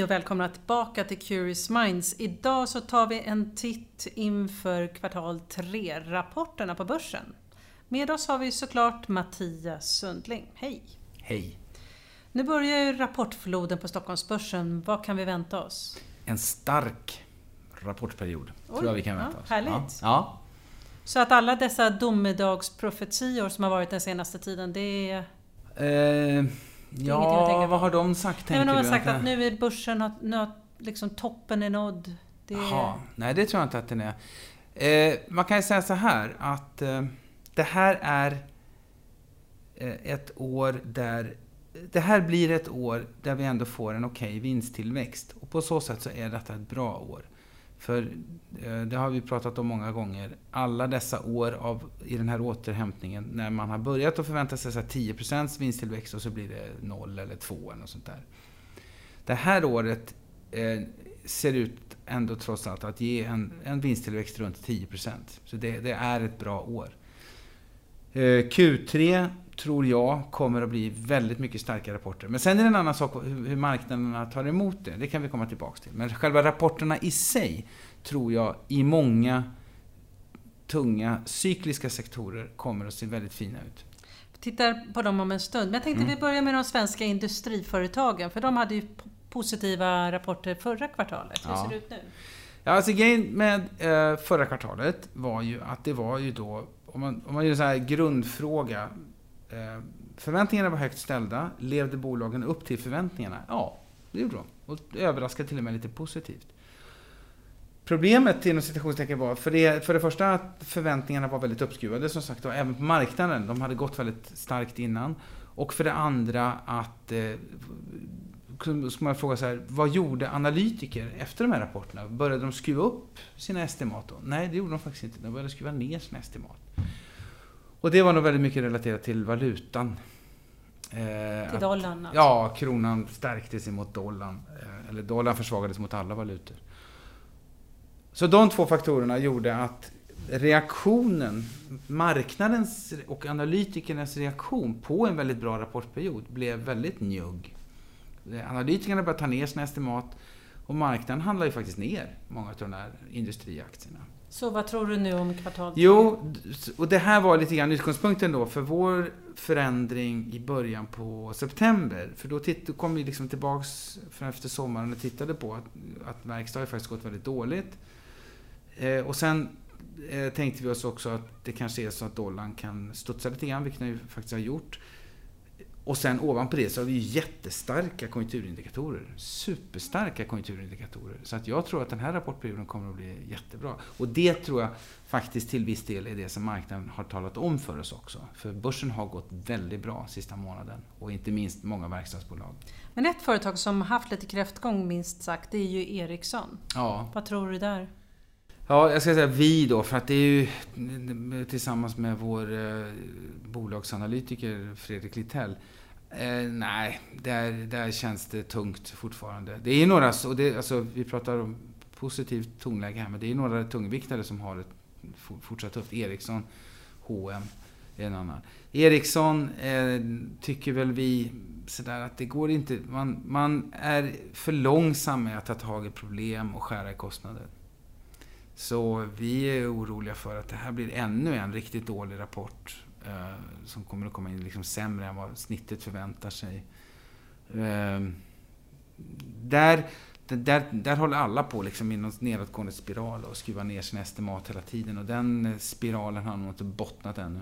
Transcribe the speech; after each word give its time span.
Hej 0.00 0.04
och 0.04 0.10
välkomna 0.10 0.48
tillbaka 0.48 1.04
till 1.04 1.18
Curious 1.18 1.70
Minds. 1.70 2.20
Idag 2.20 2.68
så 2.68 2.80
tar 2.80 3.06
vi 3.06 3.20
en 3.20 3.54
titt 3.54 4.06
inför 4.14 4.94
kvartal 4.94 5.40
3-rapporterna 5.48 6.74
på 6.74 6.84
börsen. 6.84 7.34
Med 7.88 8.10
oss 8.10 8.28
har 8.28 8.38
vi 8.38 8.52
såklart 8.52 9.08
Mattias 9.08 9.96
Sundling. 9.98 10.52
Hej! 10.54 10.82
Hej! 11.22 11.58
Nu 12.32 12.42
börjar 12.42 12.78
ju 12.78 12.96
rapportfloden 12.96 13.78
på 13.78 13.88
Stockholmsbörsen. 13.88 14.82
Vad 14.86 15.04
kan 15.04 15.16
vi 15.16 15.24
vänta 15.24 15.62
oss? 15.62 15.98
En 16.24 16.38
stark 16.38 17.24
rapportport 17.80 18.22
Oj, 18.22 18.36
tror 18.68 18.86
jag 18.86 18.94
vi 18.94 19.02
kan 19.02 19.16
vänta 19.16 19.36
ja, 19.36 19.42
oss. 19.42 19.50
Härligt! 19.50 19.70
Ja. 19.72 19.88
ja. 20.02 20.40
Så 21.04 21.20
att 21.20 21.32
alla 21.32 21.56
dessa 21.56 21.90
domedagsprofetior 21.90 23.48
som 23.48 23.64
har 23.64 23.70
varit 23.70 23.90
den 23.90 24.00
senaste 24.00 24.38
tiden, 24.38 24.72
det 24.72 25.10
är... 25.10 26.38
Eh, 26.38 26.44
ja, 26.90 27.66
vad 27.66 27.80
har 27.80 27.90
de 27.90 28.14
sagt? 28.14 28.48
Nej, 28.48 28.58
men 28.58 28.66
de 28.66 28.76
har 28.76 28.84
sagt 28.84 29.06
att 29.06 29.24
nu 29.24 29.44
är 29.44 29.56
börsen, 29.56 30.10
nu 30.22 30.36
har 30.36 30.50
liksom 30.78 31.10
toppen 31.10 31.62
är 31.62 31.70
nådd. 31.70 32.14
Det... 32.46 32.54
Jaha, 32.54 32.94
nej 33.14 33.34
det 33.34 33.46
tror 33.46 33.60
jag 33.60 33.66
inte 33.66 33.78
att 33.78 33.88
den 33.88 34.00
är. 34.00 34.14
Eh, 34.74 35.18
man 35.28 35.44
kan 35.44 35.56
ju 35.56 35.62
säga 35.62 35.82
så 35.82 35.94
här 35.94 36.36
att 36.38 36.82
eh, 36.82 37.04
det 37.54 37.62
här 37.62 37.98
är 38.02 38.46
eh, 39.74 40.12
ett 40.12 40.30
år 40.36 40.80
där 40.84 41.36
det 41.92 42.00
här 42.00 42.20
blir 42.20 42.50
ett 42.50 42.68
år 42.68 43.06
där 43.22 43.34
vi 43.34 43.44
ändå 43.44 43.64
får 43.64 43.94
en 43.94 44.04
okej 44.04 44.28
okay 44.28 44.40
vinsttillväxt. 44.40 45.34
Och 45.40 45.50
på 45.50 45.62
så 45.62 45.80
sätt 45.80 46.02
så 46.02 46.10
är 46.10 46.28
detta 46.28 46.54
ett 46.54 46.68
bra 46.68 46.96
år. 46.96 47.22
För 47.80 48.02
eh, 48.62 48.82
det 48.82 48.96
har 48.96 49.10
vi 49.10 49.20
pratat 49.20 49.58
om 49.58 49.66
många 49.66 49.92
gånger. 49.92 50.36
Alla 50.50 50.86
dessa 50.86 51.20
år 51.20 51.52
av, 51.52 51.90
i 52.04 52.16
den 52.16 52.28
här 52.28 52.40
återhämtningen 52.40 53.24
när 53.32 53.50
man 53.50 53.70
har 53.70 53.78
börjat 53.78 54.18
att 54.18 54.26
förvänta 54.26 54.56
sig 54.56 54.72
så 54.72 54.80
10% 54.80 55.60
vinsttillväxt 55.60 56.14
och 56.14 56.22
så 56.22 56.30
blir 56.30 56.48
det 56.48 56.86
0 56.86 57.18
eller 57.18 57.36
2 57.36 57.70
eller 57.70 57.80
något 57.80 57.90
sånt 57.90 58.06
där. 58.06 58.26
Det 59.24 59.34
här 59.34 59.64
året 59.64 60.14
eh, 60.50 60.80
ser 61.24 61.52
ut 61.52 61.96
ändå 62.06 62.36
trots 62.36 62.66
allt 62.66 62.84
att 62.84 63.00
ge 63.00 63.24
en, 63.24 63.52
en 63.64 63.80
vinsttillväxt 63.80 64.38
runt 64.38 64.66
10%. 64.66 65.10
Så 65.44 65.56
det, 65.56 65.80
det 65.80 65.92
är 65.92 66.20
ett 66.20 66.38
bra 66.38 66.60
år. 66.60 66.88
Eh, 68.12 68.20
Q3 68.20 69.28
tror 69.56 69.86
jag 69.86 70.22
kommer 70.30 70.62
att 70.62 70.68
bli 70.68 70.92
väldigt 70.96 71.38
mycket 71.38 71.60
starka 71.60 71.94
rapporter. 71.94 72.28
Men 72.28 72.40
sen 72.40 72.58
är 72.58 72.62
det 72.62 72.68
en 72.68 72.76
annan 72.76 72.94
sak 72.94 73.14
hur 73.24 73.56
marknaderna 73.56 74.26
tar 74.26 74.44
emot 74.44 74.76
det. 74.84 74.90
Det 74.90 75.06
kan 75.06 75.22
vi 75.22 75.28
komma 75.28 75.46
tillbaka 75.46 75.82
till. 75.82 75.92
Men 75.92 76.08
själva 76.08 76.42
rapporterna 76.42 76.98
i 76.98 77.10
sig 77.10 77.66
tror 78.02 78.32
jag 78.32 78.56
i 78.68 78.82
många 78.82 79.42
tunga 80.66 81.22
cykliska 81.24 81.90
sektorer 81.90 82.50
kommer 82.56 82.86
att 82.86 82.94
se 82.94 83.06
väldigt 83.06 83.32
fina 83.32 83.58
ut. 83.58 83.84
Vi 84.32 84.38
tittar 84.40 84.92
på 84.92 85.02
dem 85.02 85.20
om 85.20 85.32
en 85.32 85.40
stund. 85.40 85.64
Men 85.64 85.74
jag 85.74 85.82
tänkte 85.82 86.02
mm. 86.02 86.14
vi 86.14 86.20
börjar 86.20 86.42
med 86.42 86.54
de 86.54 86.64
svenska 86.64 87.04
industriföretagen. 87.04 88.30
För 88.30 88.40
de 88.40 88.56
hade 88.56 88.74
ju 88.74 88.82
positiva 89.30 90.12
rapporter 90.12 90.54
förra 90.54 90.88
kvartalet. 90.88 91.46
Hur 91.46 91.50
ja. 91.50 91.62
ser 91.62 91.70
det 91.70 91.76
ut 91.76 91.90
nu? 91.90 91.96
Ja, 92.64 92.72
alltså 92.72 92.92
grejen 92.92 93.20
med 93.20 93.60
eh, 93.60 94.16
förra 94.16 94.46
kvartalet 94.46 95.08
var 95.12 95.42
ju 95.42 95.62
att 95.62 95.84
det 95.84 95.92
var 95.92 96.18
ju 96.18 96.32
då, 96.32 96.66
om 96.94 97.00
man, 97.00 97.22
om 97.26 97.34
man 97.34 97.44
gör 97.44 97.50
en 97.50 97.56
sån 97.56 97.66
här 97.66 97.76
grundfråga, 97.76 98.88
Eh, 99.50 99.82
förväntningarna 100.16 100.70
var 100.70 100.76
högt 100.76 100.98
ställda. 100.98 101.50
Levde 101.58 101.96
bolagen 101.96 102.44
upp 102.44 102.64
till 102.64 102.78
förväntningarna? 102.78 103.38
Ja, 103.48 103.78
det 104.12 104.20
gjorde 104.20 104.36
de. 104.36 104.44
Och 104.66 104.78
överraskade 104.96 105.48
till 105.48 105.58
och 105.58 105.64
med 105.64 105.72
lite 105.72 105.88
positivt. 105.88 106.46
Problemet 107.84 108.46
inom 108.46 108.62
citationstecken 108.62 109.18
var 109.18 109.34
för 109.34 109.50
det, 109.50 109.86
för 109.86 109.94
det 109.94 110.00
första 110.00 110.34
att 110.34 110.56
förväntningarna 110.60 111.28
var 111.28 111.38
väldigt 111.38 111.62
uppskruvade 111.62 112.08
som 112.08 112.22
sagt 112.22 112.44
och 112.44 112.54
även 112.54 112.74
på 112.74 112.82
marknaden. 112.82 113.46
De 113.46 113.60
hade 113.60 113.74
gått 113.74 113.98
väldigt 113.98 114.38
starkt 114.38 114.78
innan. 114.78 115.14
Och 115.54 115.74
för 115.74 115.84
det 115.84 115.92
andra 115.92 116.52
att 116.52 117.12
eh, 117.12 117.32
ska 118.90 119.04
man 119.04 119.14
fråga 119.14 119.36
så 119.36 119.46
här, 119.46 119.62
vad 119.68 119.88
gjorde 119.88 120.30
analytiker 120.30 121.12
efter 121.18 121.44
de 121.44 121.52
här 121.52 121.60
rapporterna? 121.60 122.08
Började 122.08 122.42
de 122.42 122.52
skruva 122.52 122.82
upp 122.82 123.18
sina 123.36 123.62
estimat 123.62 124.08
då? 124.08 124.14
Nej, 124.24 124.48
det 124.48 124.56
gjorde 124.56 124.70
de 124.70 124.78
faktiskt 124.78 125.04
inte. 125.04 125.18
De 125.20 125.32
började 125.32 125.50
skruva 125.50 125.72
ner 125.72 125.98
sina 125.98 126.18
estimat. 126.18 126.56
Och 127.80 127.90
det 127.90 128.02
var 128.02 128.12
nog 128.12 128.22
väldigt 128.22 128.42
mycket 128.42 128.62
relaterat 128.62 129.02
till 129.02 129.24
valutan. 129.24 129.96
Eh, 130.90 131.50
till 131.50 131.60
dollarn? 131.60 132.06
Alltså. 132.06 132.20
Ja, 132.20 132.54
kronan 132.56 133.06
stärktes 133.10 133.66
mot 133.66 133.94
dollarn. 133.94 134.40
Eh, 134.62 134.88
eller 134.90 135.02
dollarn 135.02 135.36
försvagades 135.36 135.78
mot 135.78 135.94
alla 135.94 136.14
valutor. 136.14 136.56
Så 138.12 138.26
de 138.26 138.48
två 138.48 138.66
faktorerna 138.66 139.18
gjorde 139.18 139.56
att 139.56 139.92
reaktionen, 140.30 141.44
marknadens 141.86 142.94
och 143.06 143.26
analytikernas 143.26 144.16
reaktion 144.16 144.80
på 144.82 145.06
en 145.06 145.16
väldigt 145.16 145.40
bra 145.40 145.58
rapportperiod 145.58 146.24
blev 146.28 146.58
väldigt 146.58 147.00
njugg. 147.00 147.56
Analytikerna 148.48 149.02
började 149.02 149.18
ta 149.18 149.26
ner 149.26 149.46
sina 149.46 149.62
estimat 149.62 150.16
och 150.66 150.74
marknaden 150.74 151.20
handlar 151.20 151.46
ju 151.46 151.52
faktiskt 151.52 151.78
ner 151.78 152.14
många 152.28 152.48
av 152.50 152.56
de 152.58 152.72
här 152.72 152.90
industriaktierna. 153.10 153.98
Så 154.30 154.50
vad 154.50 154.66
tror 154.66 154.86
du 154.86 154.96
nu 154.96 155.12
om 155.12 155.34
kvartal 155.34 155.72
Jo, 155.76 156.32
och 156.76 156.88
det 156.88 156.98
här 156.98 157.20
var 157.20 157.38
lite 157.38 157.56
grann 157.56 157.72
utgångspunkten 157.72 158.32
då 158.32 158.46
för 158.46 158.60
vår 158.60 159.12
förändring 159.34 160.32
i 160.32 160.40
början 160.40 160.86
på 160.86 161.32
september. 161.34 162.10
För 162.16 162.28
då, 162.28 162.38
titt, 162.38 162.66
då 162.66 162.72
kom 162.72 162.94
vi 162.94 163.04
liksom 163.04 163.28
tillbaks 163.28 163.98
från 164.10 164.28
efter 164.28 164.48
sommaren 164.48 164.92
och 164.92 164.98
tittade 164.98 165.34
på 165.34 165.54
att, 165.54 165.64
att 166.04 166.26
verkstad 166.26 166.60
har 166.60 166.66
faktiskt 166.66 166.90
gått 166.90 167.04
väldigt 167.04 167.24
dåligt. 167.24 167.78
Eh, 168.76 169.06
och 169.06 169.16
sen 169.16 169.48
eh, 170.10 170.32
tänkte 170.32 170.62
vi 170.62 170.68
oss 170.68 170.84
också 170.84 171.08
att 171.08 171.44
det 171.44 171.52
kanske 171.52 171.82
är 171.82 171.90
så 171.90 172.04
att 172.04 172.16
dollarn 172.16 172.54
kan 172.54 172.94
studsa 172.94 173.28
lite 173.28 173.46
grann, 173.46 173.64
vilket 173.64 173.80
den 173.80 173.88
ju 173.88 173.98
faktiskt 174.08 174.32
har 174.32 174.38
gjort. 174.38 174.78
Och 175.90 175.96
sen 175.96 176.20
ovanpå 176.20 176.56
det 176.56 176.70
så 176.70 176.80
har 176.80 176.86
vi 176.86 176.98
jättestarka 176.98 178.08
konjunkturindikatorer. 178.08 179.14
Superstarka 179.16 180.24
konjunkturindikatorer. 180.24 181.16
Så 181.22 181.36
att 181.36 181.48
jag 181.48 181.66
tror 181.66 181.82
att 181.82 181.90
den 181.90 182.00
här 182.00 182.12
rapportperioden 182.12 182.66
kommer 182.66 182.90
att 182.90 182.96
bli 182.96 183.16
jättebra. 183.30 183.74
Och 183.96 184.08
det 184.08 184.34
tror 184.34 184.60
jag 184.60 184.70
faktiskt 185.06 185.50
till 185.50 185.64
viss 185.64 185.82
del 185.84 186.06
är 186.06 186.14
det 186.14 186.28
som 186.28 186.44
marknaden 186.44 186.90
har 186.94 187.04
talat 187.04 187.36
om 187.36 187.58
för 187.58 187.78
oss 187.78 187.92
också. 187.92 188.26
För 188.34 188.52
börsen 188.52 188.90
har 188.90 189.06
gått 189.06 189.28
väldigt 189.30 189.82
bra 189.82 190.06
sista 190.08 190.36
månaden. 190.36 190.80
Och 190.98 191.12
inte 191.12 191.30
minst 191.30 191.64
många 191.64 191.88
verkstadsbolag. 191.88 192.54
Men 192.94 193.06
ett 193.06 193.22
företag 193.22 193.58
som 193.58 193.82
haft 193.82 194.10
lite 194.10 194.26
kräftgång 194.26 194.88
minst 194.88 195.22
sagt, 195.22 195.50
det 195.50 195.58
är 195.58 195.68
ju 195.68 195.96
Ericsson. 195.96 196.58
Ja. 196.74 197.10
Vad 197.14 197.24
tror 197.24 197.50
du 197.50 197.58
där? 197.58 197.88
Ja, 198.66 198.90
jag 198.90 199.02
ska 199.02 199.14
säga 199.14 199.26
vi 199.26 199.66
då, 199.66 199.82
för 199.82 199.96
att 199.96 200.06
det 200.06 200.14
är 200.14 200.18
ju 200.28 200.46
tillsammans 201.44 201.96
med 201.96 202.18
vår 202.18 202.52
eh, 202.52 202.92
bolagsanalytiker 203.44 204.74
Fredrik 204.74 205.16
Littell. 205.16 205.56
Eh, 206.10 206.42
nej, 206.42 207.00
där, 207.22 207.52
där 207.52 207.90
känns 207.90 208.26
det 208.26 208.42
tungt 208.42 208.88
fortfarande. 208.88 209.60
Det 209.64 209.82
är 209.82 209.86
några, 209.86 210.12
och 210.26 210.36
det, 210.36 210.56
alltså, 210.56 210.86
vi 210.94 211.04
pratar 211.04 211.38
om 211.38 211.56
positivt 211.94 212.48
tonläge 212.60 213.00
här, 213.00 213.08
men 213.08 213.20
det 213.20 213.30
är 213.30 213.34
några 213.34 213.64
tungviktare 213.64 214.24
som 214.24 214.40
har 214.40 214.58
ett 214.58 214.66
fortsatt 215.40 215.72
tufft. 215.72 215.92
Ericsson, 215.92 216.42
H&M 217.00 217.42
är 217.96 218.06
en 218.06 218.14
annan. 218.14 218.40
Ericsson 218.72 219.48
eh, 219.48 220.00
tycker 220.40 220.72
väl 220.72 220.92
vi 220.92 221.32
sådär 221.66 222.00
att 222.00 222.18
det 222.18 222.24
går 222.24 222.50
inte, 222.50 222.78
man, 222.88 223.22
man 223.26 223.74
är 223.76 224.16
för 224.32 224.52
långsam 224.52 225.24
med 225.24 225.38
att 225.38 225.46
ta 225.46 225.54
tag 225.54 225.86
i 225.86 225.90
problem 225.90 226.54
och 226.54 226.62
skära 226.62 226.90
i 226.90 226.94
kostnader. 226.94 227.46
Så 228.54 229.08
vi 229.18 229.44
är 229.44 229.74
oroliga 229.74 230.14
för 230.14 230.40
att 230.40 230.48
det 230.48 230.56
här 230.56 230.72
blir 230.72 230.94
ännu 230.94 231.36
en 231.36 231.52
riktigt 231.52 231.86
dålig 231.86 232.18
rapport 232.18 232.84
som 233.64 233.84
kommer 233.84 234.06
att 234.06 234.12
komma 234.12 234.30
in 234.30 234.40
liksom 234.40 234.64
sämre 234.64 235.06
än 235.06 235.16
vad 235.16 235.38
snittet 235.38 235.82
förväntar 235.82 236.30
sig. 236.30 236.64
Eh, 237.54 238.00
där, 239.42 239.86
där, 240.28 240.68
där 240.72 240.96
håller 240.96 241.16
alla 241.16 241.42
på 241.42 241.62
liksom 241.62 241.92
i 241.92 241.96
någon 241.96 242.12
nedåtgående 242.18 242.72
spiral 242.72 243.24
och 243.24 243.36
skruvar 243.36 243.64
ner 243.64 243.82
sin 243.82 243.98
estimat 243.98 244.50
hela 244.50 244.60
tiden 244.60 244.98
och 244.98 245.04
den 245.04 245.54
spiralen 245.58 246.24
har 246.24 246.36
nog 246.36 246.48
inte 246.48 246.64
bottnat 246.64 247.18
ännu. 247.18 247.40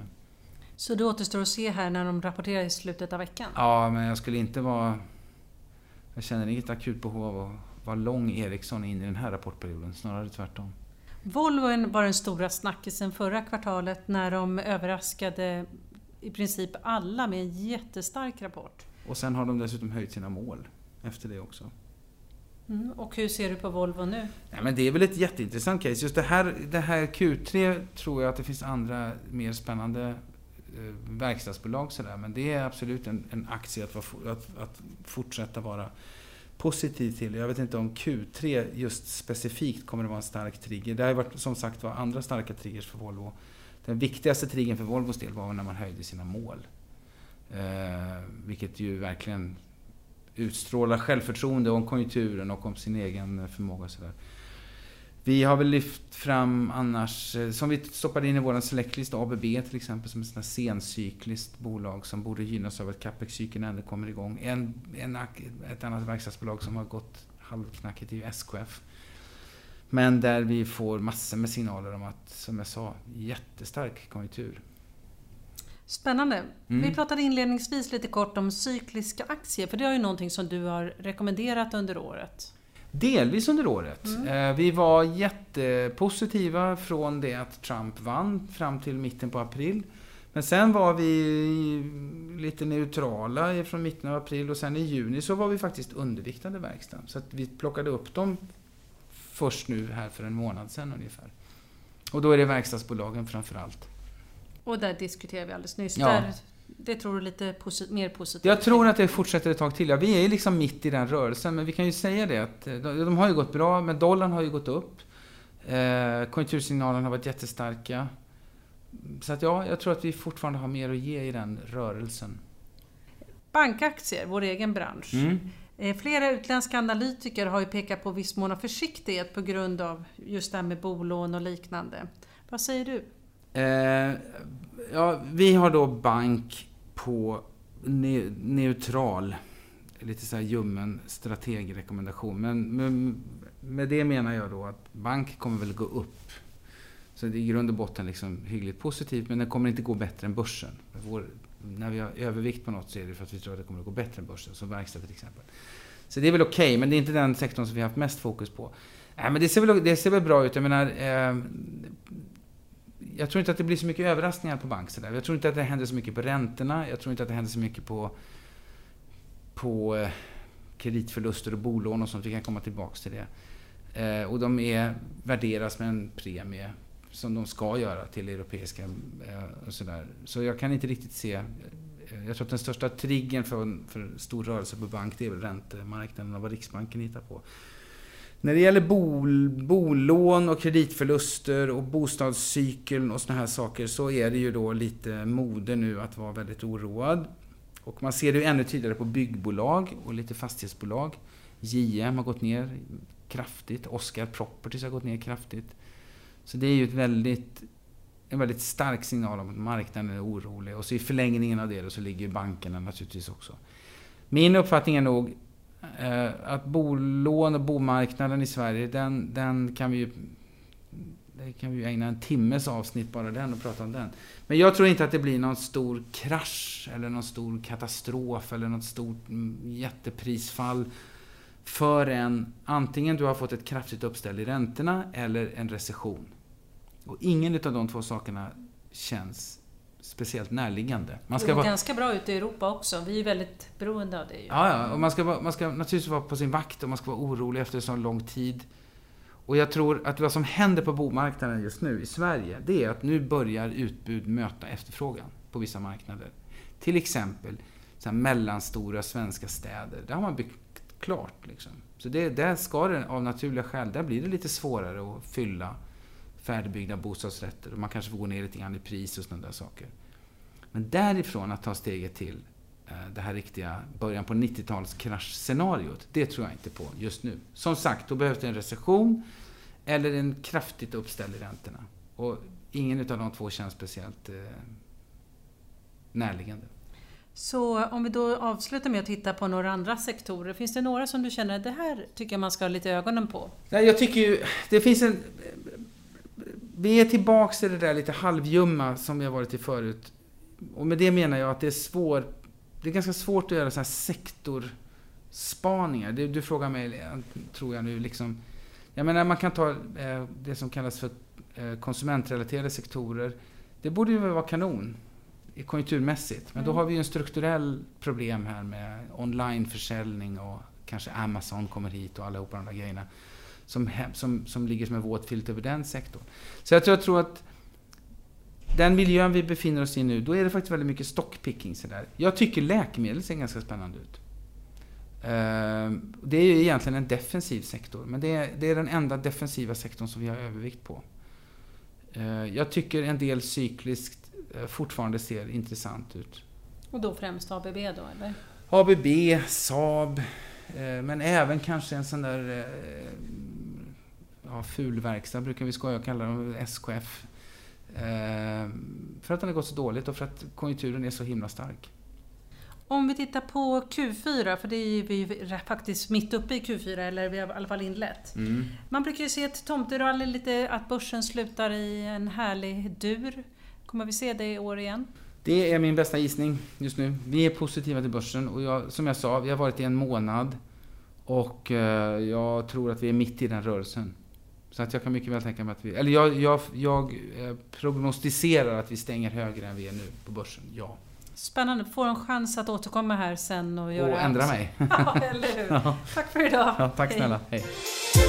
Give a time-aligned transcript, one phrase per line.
[0.77, 3.51] Så det återstår att se här när de rapporterar i slutet av veckan?
[3.55, 4.99] Ja, men jag skulle inte vara...
[6.15, 9.95] Jag känner inget akut behov av att vara lång Ericsson in i den här rapportperioden,
[9.95, 10.73] snarare tvärtom.
[11.23, 15.65] Volvo var den stora snackisen förra kvartalet när de överraskade
[16.21, 18.87] i princip alla med en jättestark rapport.
[19.09, 20.69] Och sen har de dessutom höjt sina mål
[21.03, 21.71] efter det också.
[22.69, 24.29] Mm, och hur ser du på Volvo nu?
[24.51, 26.03] Ja, men det är väl ett jätteintressant case.
[26.03, 30.09] Just det här, det här Q3 tror jag att det finns andra mer spännande
[30.77, 32.17] eh, verkstadsbolag sådär.
[32.17, 35.91] Men det är absolut en, en aktie att, att, att fortsätta vara
[36.59, 37.35] positiv till.
[37.35, 40.95] Jag vet inte om Q3 just specifikt kommer att vara en stark trigger.
[40.95, 43.33] Det har varit som sagt var andra starka triggers för Volvo.
[43.85, 46.59] Den viktigaste triggern för Volvos del var när man höjde sina mål.
[47.51, 49.57] Eh, vilket ju verkligen
[50.37, 53.85] utstrålar självförtroende om konjunkturen och om sin egen förmåga.
[53.85, 54.13] Och sådär.
[55.25, 59.41] Vi har väl lyft fram annars, eh, som vi stoppade in i vår selectlist, ABB
[59.41, 64.09] till exempel, som är ett sencykliskt bolag som borde gynnas av att capex-cykeln ändå kommer
[64.09, 64.41] igång.
[64.43, 65.17] En, en,
[65.73, 68.81] ett annat verkstadsbolag som har gått halvknackigt är ju SKF.
[69.91, 74.61] Men där vi får massor med signaler om att, som jag sa, jättestark konjunktur.
[75.87, 76.43] Spännande.
[76.69, 76.89] Mm.
[76.89, 80.63] Vi pratade inledningsvis lite kort om cykliska aktier, för det är ju någonting som du
[80.63, 82.53] har rekommenderat under året.
[83.01, 84.07] Delvis under året.
[84.07, 84.57] Mm.
[84.57, 89.83] Vi var jättepositiva från det att Trump vann fram till mitten på april.
[90.33, 91.83] Men sen var vi
[92.39, 96.59] lite neutrala från mitten av april och sen i juni så var vi faktiskt underviktade
[96.59, 97.07] verkstaden.
[97.09, 98.37] Så att vi plockade upp dem
[99.11, 101.33] först nu här för en månad sedan ungefär.
[102.13, 103.89] Och då är det verkstadsbolagen framför allt.
[104.65, 105.99] Och där diskuterade vi alldeles nyss.
[105.99, 106.07] Ja.
[106.07, 106.35] Där,
[106.77, 108.45] det tror du lite posit mer positivt?
[108.45, 109.89] Jag tror att det fortsätter ett tag till.
[109.89, 112.67] Ja, vi är liksom mitt i den rörelsen, men vi kan ju säga det att
[112.67, 115.01] eh, de, de har ju gått bra, men dollarn har ju gått upp.
[115.67, 118.09] Eh, konjunktursignalerna har varit jättestarka.
[119.23, 122.39] Så att ja, jag tror att vi fortfarande har mer att ge i den rörelsen.
[123.53, 125.15] Bankaktier, vår egen bransch.
[125.15, 125.39] Mm.
[125.79, 130.05] Eh, flera utländska analytiker har ju pekat på viss mån av försiktighet på grund av
[130.17, 132.07] just det här med bolån och liknande.
[132.49, 133.05] Vad säger du?
[133.53, 134.13] Eh,
[134.93, 137.41] ja, vi har då bank på
[137.85, 139.35] ne neutral,
[139.99, 142.41] lite så här ljummen strategrekommendation.
[142.41, 143.15] Men med,
[143.61, 146.31] med det menar jag då att bank kommer väl gå upp.
[147.15, 149.95] Så det är i grund och botten liksom hyggligt positivt, men det kommer inte gå
[149.95, 150.71] bättre än börsen.
[151.05, 151.27] Vår,
[151.63, 153.65] när vi har övervikt på något så är det för att vi tror att det
[153.65, 155.45] kommer att gå bättre än börsen, som verkstad till exempel.
[156.09, 157.89] Så det är väl okej, okay, men det är inte den sektorn som vi har
[157.89, 158.71] haft mest fokus på.
[159.17, 160.55] Nej, men det ser väl, det ser väl bra ut.
[160.55, 161.37] Jag menar, eh,
[163.19, 164.91] jag tror inte att det blir så mycket överraskningar på bank.
[164.91, 165.13] Så där.
[165.13, 166.89] Jag tror inte att det händer så mycket på räntorna.
[166.89, 168.11] Jag tror inte att det händer så mycket på,
[169.55, 170.09] på eh,
[170.79, 172.27] kreditförluster och bolån och sånt.
[172.27, 173.27] Vi kan komma tillbaks till det.
[174.03, 176.71] Eh, och de är, värderas med en premie
[177.11, 180.07] som de ska göra till europeiska eh, och sådär.
[180.25, 184.11] Så jag kan inte riktigt se eh, jag tror att den största triggern för, för
[184.17, 187.43] stor rörelse på bank, det är väl räntemarknaden och vad Riksbanken hittar på.
[188.41, 194.31] När det gäller bol, bolån och kreditförluster och bostadscykeln och såna här saker så är
[194.31, 197.25] det ju då lite mode nu att vara väldigt oroad.
[197.81, 201.19] Och man ser det ju ännu tydligare på byggbolag och lite fastighetsbolag.
[201.61, 202.71] JM har gått ner
[203.29, 203.87] kraftigt.
[203.87, 205.75] Oscar Properties har gått ner kraftigt.
[206.45, 207.63] Så det är ju ett väldigt,
[208.29, 210.77] en väldigt stark signal om att marknaden är orolig.
[210.77, 213.53] Och så i förlängningen av det så ligger bankerna naturligtvis också.
[214.29, 215.37] Min uppfattning är nog
[215.99, 220.11] Eh, att bolån och bomarknaden i Sverige, den, den kan vi ju
[221.47, 224.11] det kan vi ju ägna en timmes avsnitt bara den och prata om den.
[224.47, 228.69] Men jag tror inte att det blir någon stor krasch eller någon stor katastrof eller
[228.69, 230.85] något stort mm, jätteprisfall
[231.65, 236.27] förrän antingen du har fått ett kraftigt uppställ i räntorna eller en recession.
[237.05, 238.51] Och ingen av de två sakerna
[238.91, 239.61] känns
[240.09, 241.19] speciellt närliggande.
[241.27, 241.67] Man ska det går vara...
[241.67, 243.03] ganska bra ut i Europa också.
[243.07, 244.45] Vi är väldigt beroende av det.
[244.49, 244.93] Ja, ja.
[244.93, 247.21] Och man, ska vara, man ska naturligtvis vara på sin vakt och man ska vara
[247.21, 248.65] orolig efter så lång tid.
[249.47, 252.91] Och jag tror att vad som händer på bomarknaden just nu i Sverige, det är
[252.91, 256.31] att nu börjar utbud möta efterfrågan på vissa marknader.
[256.81, 257.57] Till exempel
[257.99, 260.03] så mellanstora svenska städer.
[260.07, 261.47] Där har man byggt klart.
[261.47, 261.73] Liksom.
[261.99, 265.75] Så det, där ska det av naturliga skäl, där blir det lite svårare att fylla
[266.49, 269.53] färdigbyggda bostadsrätter och man kanske får gå ner lite grann i pris och sådana där
[269.53, 269.87] saker.
[270.73, 272.37] Men därifrån att ta steget till
[272.87, 277.39] eh, det här riktiga början på 90-tals kraschscenariot, det tror jag inte på just nu.
[277.55, 279.23] Som sagt, då behövs det en recession
[279.85, 281.85] eller en kraftigt uppställd i räntorna.
[282.17, 282.39] Och
[282.73, 284.35] ingen av de två känns speciellt eh,
[286.13, 286.67] närliggande.
[287.35, 290.53] Så om vi då avslutar med att titta på några andra sektorer.
[290.53, 292.91] Finns det några som du känner att det här tycker jag man ska ha lite
[292.91, 293.51] ögonen på?
[293.69, 294.45] Nej, jag tycker ju...
[294.71, 295.17] Det finns en
[296.81, 300.13] vi är tillbaks i det där lite halvjumma som vi har varit i förut.
[300.75, 302.25] Och med det menar jag att det är svårt,
[302.83, 306.13] det är ganska svårt att göra så här sektorspaningar.
[306.13, 307.03] Du, du frågar mig,
[307.53, 308.39] tror jag nu, liksom.
[308.95, 311.11] Jag menar, man kan ta eh, det som kallas för
[311.55, 313.33] eh, konsumentrelaterade sektorer.
[313.83, 314.97] Det borde ju vara kanon
[315.67, 316.55] konjunkturmässigt.
[316.55, 316.75] Men mm.
[316.75, 322.19] då har vi ju en strukturell problem här med onlineförsäljning och kanske Amazon kommer hit
[322.19, 323.03] och allihopa de där grejerna
[323.67, 326.23] som, som, som ligger som en våt filt över den sektorn.
[326.63, 327.43] Så jag tror, jag tror att
[328.77, 331.75] den miljön vi befinner oss i nu, då är det faktiskt väldigt mycket stockpicking.
[331.75, 332.09] Sådär.
[332.17, 334.21] Jag tycker läkemedel ser ganska spännande ut.
[335.25, 339.17] Ehm, det är ju egentligen en defensiv sektor, men det är, det är den enda
[339.17, 341.03] defensiva sektorn som vi har övervikt på.
[342.13, 346.43] Ehm, jag tycker en del cykliskt eh, fortfarande ser intressant ut.
[346.91, 348.35] Och då främst ABB då, eller?
[348.69, 349.07] ABB,
[349.47, 350.19] Saab,
[350.69, 353.13] eh, men även kanske en sån där eh,
[354.43, 357.27] ja, fulverkstad brukar vi skoja och kalla dem, SKF.
[357.95, 358.71] Eh,
[359.23, 361.91] för att den har gått så dåligt och för att konjunkturen är så himla stark.
[362.89, 367.29] Om vi tittar på Q4, för det är vi faktiskt mitt uppe i Q4, eller
[367.29, 368.37] vi har i alla fall inlett.
[368.37, 368.65] Mm.
[368.89, 373.45] Man brukar ju se ett tomterally, lite att börsen slutar i en härlig dur.
[373.87, 375.07] Kommer vi se det i år igen?
[375.43, 377.15] Det är min bästa gissning just nu.
[377.27, 379.95] Vi är positiva till börsen och jag, som jag sa, vi har varit i en
[379.95, 380.57] månad
[381.25, 384.15] och eh, jag tror att vi är mitt i den rörelsen.
[384.71, 385.95] Så att jag kan mycket väl tänka mig att vi...
[385.95, 387.05] Eller jag, jag, jag
[387.39, 390.97] eh, prognostiserar att vi stänger högre än vi är nu på börsen, ja.
[391.35, 391.85] Spännande.
[391.85, 394.13] Får en chans att återkomma här sen och göra...
[394.13, 394.73] Och ändra mig.
[394.91, 395.81] ja, eller hur.
[396.15, 396.75] Tack för idag.
[396.79, 397.41] Ja, tack snälla.
[397.51, 397.65] Hej.
[398.15, 398.28] Hej.